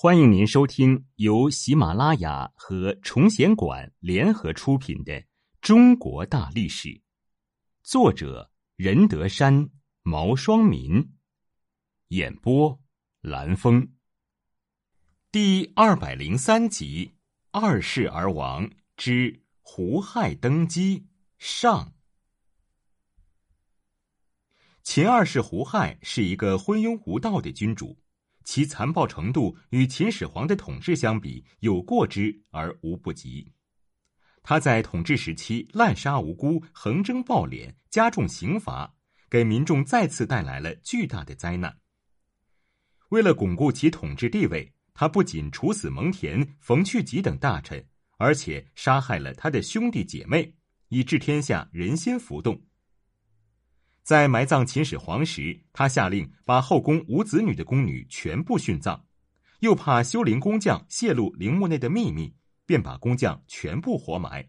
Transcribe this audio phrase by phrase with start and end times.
[0.00, 5.12] 欢迎您收听由喜马拉雅和崇贤馆联合出品的
[5.60, 6.88] 《中国大历史》，
[7.82, 9.70] 作者任德山、
[10.04, 11.14] 毛双民，
[12.10, 12.78] 演播
[13.22, 13.92] 蓝峰。
[15.32, 17.16] 第二百零三集：
[17.50, 21.08] 二世而亡之胡亥登基
[21.38, 21.92] 上。
[24.84, 27.98] 秦二世胡亥是一个昏庸无道的君主。
[28.48, 33.52] 其残暴程度与秦始皇的统治相比，有过之而无不及。
[34.42, 38.96] 他在统治时期滥杀无辜、横征暴敛、加重刑罚，
[39.28, 41.78] 给民众再次带来了巨大的灾难。
[43.10, 47.86] 为了巩固其统治地位，他不仅处死蒙恬、冯去疾等大臣，
[48.16, 50.54] 而且杀害了他的兄弟姐妹，
[50.88, 52.58] 以致天下人心浮动。
[54.08, 59.04] 在埋葬秦始皇时，他下令把后宫无子女的宫女全部殉葬，
[59.60, 62.34] 又怕修陵工匠泄露陵墓内的秘密，
[62.64, 64.48] 便把工匠全部活埋。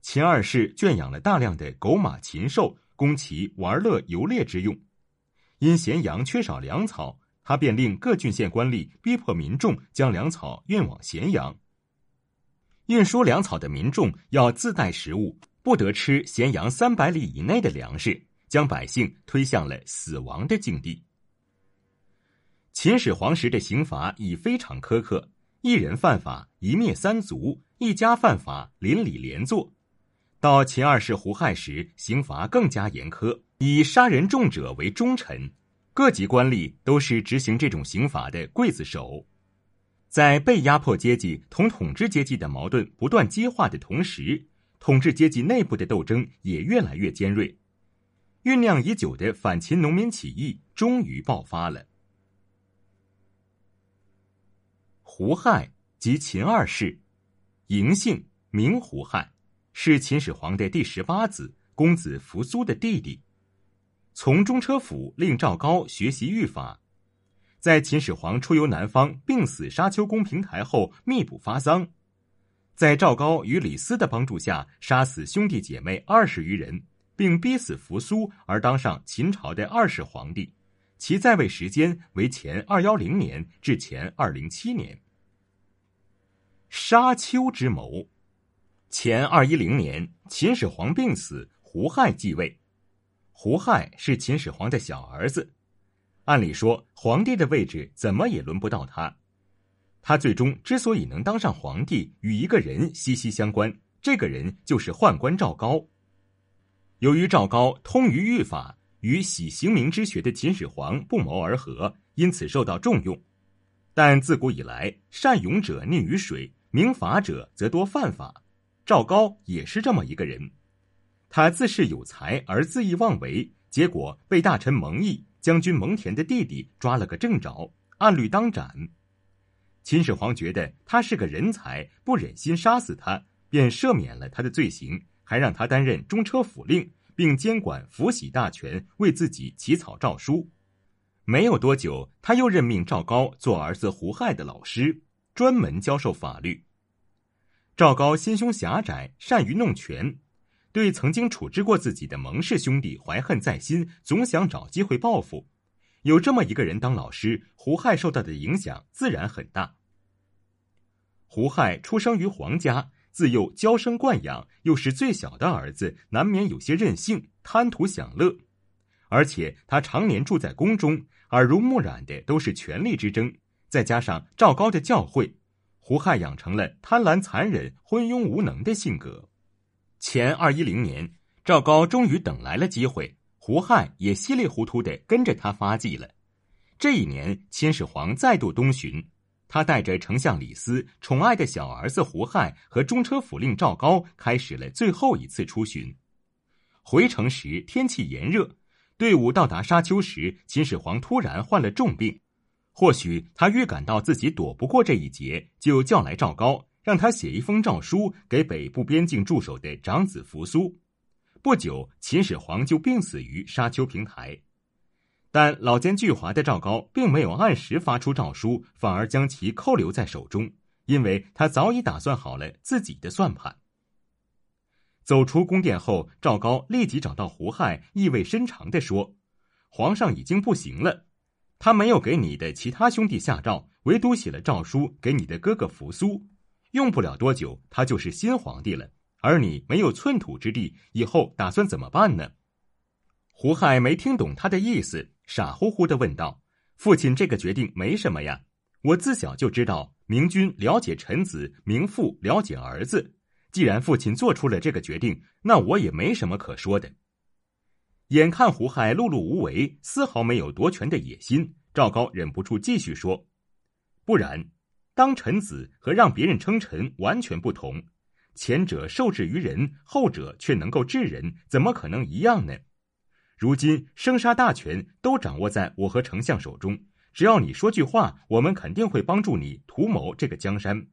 [0.00, 4.76] 秦二世圈养了大量的狗马禽兽，供其玩乐游猎之用。
[5.60, 11.56] 因咸阳缺少粮草，他便令各郡县官吏逼迫民众将粮草运往咸阳。
[12.86, 15.38] 运输粮草的民众要自带食物。
[15.66, 21.02] 不得吃咸阳三百里以内的粮食，将百姓推向了死亡的境地。
[22.72, 25.28] 秦始皇时的刑罚已非常苛刻，
[25.62, 29.68] 一人犯法一灭三族，一家犯法邻里连坐。
[30.38, 35.50] 到秦二世胡亥时，刑罚更加严苛，以杀人重者为忠臣，
[35.92, 39.26] 各级官吏都是执行这种刑罚的刽子手。
[40.08, 44.46] 在被压迫阶级同统治阶级的矛盾不断激化的同时。
[44.86, 47.58] 统治阶级内部的斗争也越来越尖锐，
[48.44, 51.88] 酝酿已久的反秦农民起义终于爆发了。
[55.02, 57.00] 胡亥即秦二世，
[57.66, 59.32] 嬴姓，名胡亥，
[59.72, 63.20] 是秦始皇的第十八子，公子扶苏的弟弟。
[64.14, 66.80] 从中车府令赵高学习御法，
[67.58, 71.88] 在秦始皇出游南方病死沙丘宫平台后，密补发丧。
[72.76, 76.84] 在赵高与李斯的帮助下，杀死兄弟姐妹二十余人，
[77.16, 80.52] 并逼死扶苏，而当上秦朝的二世皇帝。
[80.98, 85.00] 其在位时间为前二幺零年至前二零七年。
[86.68, 88.08] 沙丘之谋，
[88.90, 92.58] 前二一零年，秦始皇病死，胡亥继位。
[93.32, 95.54] 胡亥是秦始皇的小儿子，
[96.24, 99.16] 按理说，皇帝的位置怎么也轮不到他。
[100.08, 103.76] 他最终之所以能当上皇帝，与一个人息息相关。
[104.00, 105.84] 这个人就是宦官赵高。
[107.00, 113.20] 由于赵高通于御法，与喜刑名之学的秦始皇不谋而合，因此受到重用。
[113.94, 118.44] 但自古以来，善勇者溺于水，明法者则多犯法。
[118.84, 120.52] 赵高也是这么一个人。
[121.28, 128.88] 他自恃有才而恣意妄为，结果被大臣蒙毅、将军蒙恬的弟弟抓了个正着，按律当斩。
[129.86, 140.50] 秦始皇觉得他是个人才，不忍心杀死他，便赦免了他的罪行，还让他担任中车府令，并监管福禧大权，为自己起草诏书。
[141.24, 145.04] 没有多久，他又任命赵高做儿子胡亥的老师，
[145.36, 146.64] 专门教授法律。
[147.76, 150.18] 赵高心胸狭窄，善于弄权，
[150.72, 155.46] 对曾经处置过自己的蒙氏兄弟怀恨在心，总想找机会报复。
[156.06, 159.74] 有这么一个人当老师，胡亥受到的影响自然很大。
[161.26, 168.36] 胡亥出生于皇家，自幼娇生惯养，又是最小的儿子，难免有些任性，贪图享乐。
[169.08, 173.34] 而且他常年住在宫中，耳濡目染的都是权力之争，
[173.68, 175.34] 再加上赵高的教诲，
[175.80, 179.28] 胡亥养成了贪婪、残忍、昏庸无能的性格。
[179.98, 181.14] 前二一零年，
[181.44, 183.15] 赵高终于等来了机会。
[183.46, 186.10] 胡亥也稀里糊涂的跟着他发迹了。
[186.80, 189.00] 这一年，秦始皇再度东巡，
[189.46, 195.94] 他带着丞相李斯、宠爱的小儿子胡亥和中车府令赵高，开始了最后一次出巡。
[196.82, 198.50] 回城时天气炎热，
[198.98, 202.18] 队伍到达沙丘时，秦始皇突然患了重病。
[202.72, 210.76] 或许他预感到自己躲不过这一劫，就叫来赵高，让他写一封诏书给北部边境驻守的长子扶苏。
[211.46, 214.36] 不久，秦始皇就病死于沙丘平台，
[215.30, 220.50] 但老奸巨猾的赵高并没有按时发出诏书，反而将其扣留在手中，
[220.86, 223.60] 因为他早已打算好了自己的算盘。
[225.04, 229.14] 走出宫殿后，赵高立即找到胡亥，意味深长地说
[229.70, 231.06] ：“皇上已经不行了。”
[231.60, 236.26] 他没有给你的其他兄弟下诏，唯独写了诏书给你的哥哥扶苏。
[236.72, 238.90] 用不了多久，他就是新皇帝了。
[239.26, 242.30] 而你没有寸土之地，以后打算怎么办呢？
[243.32, 246.40] 胡亥没听懂他的意思，傻乎乎的问道
[246.78, 248.40] ：“父亲，这个决定没什么呀。
[248.82, 253.16] 我自小就知道，明君了解臣子，明父了解儿子。
[253.50, 256.88] 既然父亲做出了这个决定，那我也没什么可说的。”
[258.14, 263.26] 眼看胡亥碌碌无为，丝毫没有夺权的野心，赵高忍不住继续说
[264.06, 264.50] ：“不然，
[264.94, 267.82] 当臣子和让别人称臣完全不同。
[268.36, 272.56] 前者受制于人，后者却能够治人，怎么可能一样呢？
[273.36, 276.78] 如今生杀大权都掌握在我和丞相手中，
[277.12, 280.86] 只要你说句话，我们肯定会帮助你图谋这个江山。”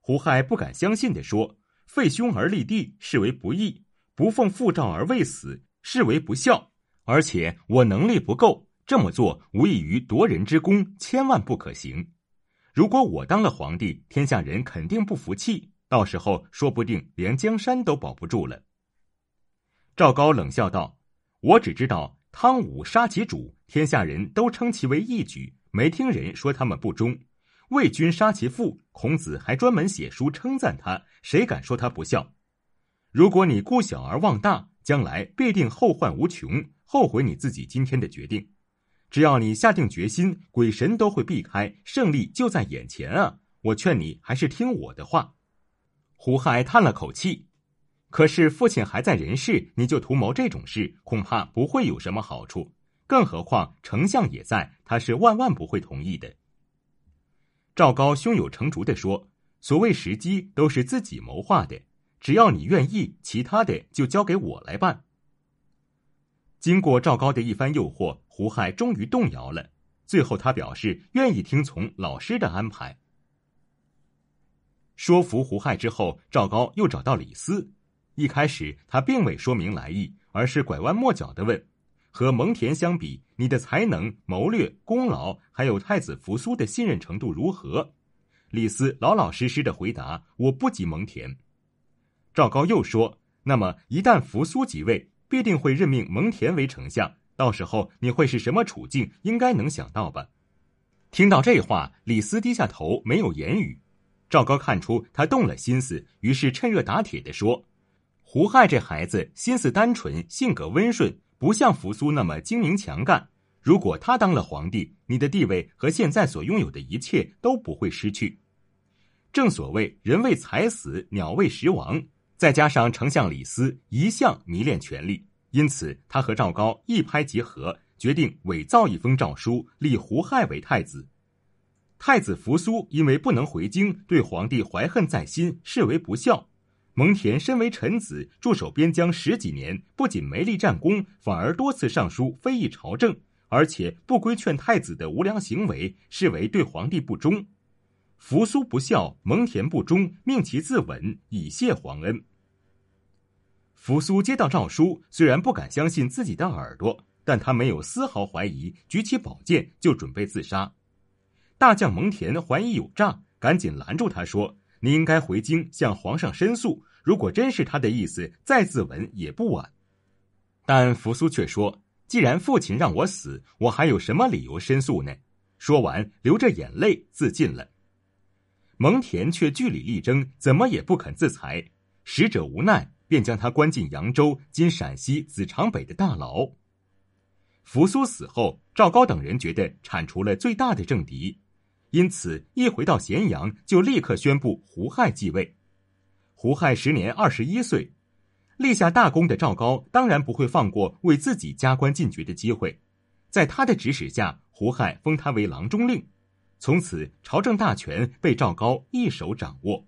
[0.00, 3.84] 胡亥不敢相信的说：“废兄而立弟，视为不义；
[4.14, 6.72] 不奉父诏而未死。”视为不孝，
[7.04, 12.12] 而且我能力不够这么做，无异于夺人之功，千万不可行。
[12.74, 18.62] 如果我当了皇帝，天下人肯定不服气，到时候说不定连江山都保不住了。
[19.94, 20.98] 赵高冷笑道
[21.40, 27.12] ：“我只知道汤武杀其主，天下人都称其为义举，没听人说他们不忠；
[27.68, 32.32] 魏军杀其父，孔子还专门写书称赞他，谁敢说他不孝？
[33.12, 38.50] 如果你顾小而忘大。”将来必定后患无穷，后悔你自己今天的决定。
[39.10, 43.38] 只要你下定决心，鬼神都会避开，胜利就在眼前啊！
[43.60, 45.34] 我劝你还是听我的话。
[46.22, 47.46] 胡亥叹了口气，
[48.10, 52.74] 可是父亲还在人世，你就图谋这种事，恐怕不会有什么好处。
[53.06, 56.34] 更何况丞相也在，他是万万不会同意的。
[57.74, 59.30] 赵高胸有成竹的说
[59.62, 61.80] ：“所谓时机，都是自己谋划的。”
[62.20, 65.04] 只要你愿意，其他的就交给我来办。
[66.58, 69.70] 经过赵高的一番诱惑，胡亥终于动摇了。
[70.06, 72.99] 最后，他表示愿意听从老师的安排。
[75.00, 77.72] 说服胡亥之后，赵高又找到李斯。
[78.16, 81.66] 一开始，他并未说明来意，而是拐弯抹角的问
[82.12, 87.94] ：“和蒙恬相比，你的才能、谋略、功劳，还有太子扶苏的信任程度如何？”
[88.52, 91.34] 李斯老老实实的回答：“我不及蒙恬。”
[92.34, 97.10] 赵高又说：“那么一旦扶苏即位，必定会任命蒙恬为丞相。
[97.36, 99.10] 到时候你会是什么处境？
[99.22, 100.28] 应该能想到吧？”
[101.10, 103.80] 听到这话，李斯低下头，没有言语。
[104.30, 107.66] 赵高看出他动了心思，于是趁热打铁的说
[108.22, 113.28] ：“胡亥这孩子心思单纯，性格温顺，不像扶苏那么精明强干。
[113.60, 118.38] 如果他当了皇帝，你的地位和现在所拥有的一切都不会失去。
[119.32, 122.00] 正所谓‘人为财死，鸟为食亡’。”
[122.38, 131.06] 再加上丞相李斯一向迷恋权力，因此他和赵高一拍即合，决定伪造一封诏书，立胡亥为太子。
[132.00, 136.48] 太子扶苏因为不能回京，对皇帝怀恨在心，视为不孝。
[136.94, 143.14] 蒙恬身为臣子，驻守边疆十几年，不仅没立战功，反而多次上书非议朝政，
[143.48, 147.46] 而且不规劝太子的无良行为，视为对皇帝不忠。
[148.16, 152.24] 扶苏不孝，蒙恬不忠，命其自刎，以谢皇恩。
[153.74, 160.72] 扶苏接到诏书，虽然不敢相信自己的耳朵，但他没有丝毫怀疑，举起宝剑就准备自杀。
[161.60, 169.70] 大将蒙恬怀疑有诈，赶紧拦住他说：“你应该回京向皇上申诉，如果真是他的意思，再自刎也不晚。”
[170.64, 175.14] 但扶苏却说：“既然父亲让我死，我还有什么理由申诉呢？”
[175.58, 177.68] 说完，流着眼泪自尽了。
[178.78, 181.62] 蒙恬却据理力争，怎么也不肯自裁。
[182.04, 182.90] 使者无奈。
[183.06, 186.48] 便将他关进扬州（今陕西子长北）的大牢。
[187.64, 191.40] 扶苏死后，赵高等人觉得铲除了最大的政敌，
[191.90, 195.56] 因此一回到咸阳，就立刻宣布胡亥继位。
[196.34, 197.92] 胡亥时年二十一岁，
[198.56, 202.80] 立下大功的赵高当然不会放过为自己加官进爵的机会，
[203.28, 206.06] 在他的指使下，胡亥封他为郎中令，
[206.58, 209.86] 从此朝政大权被赵高一手掌握。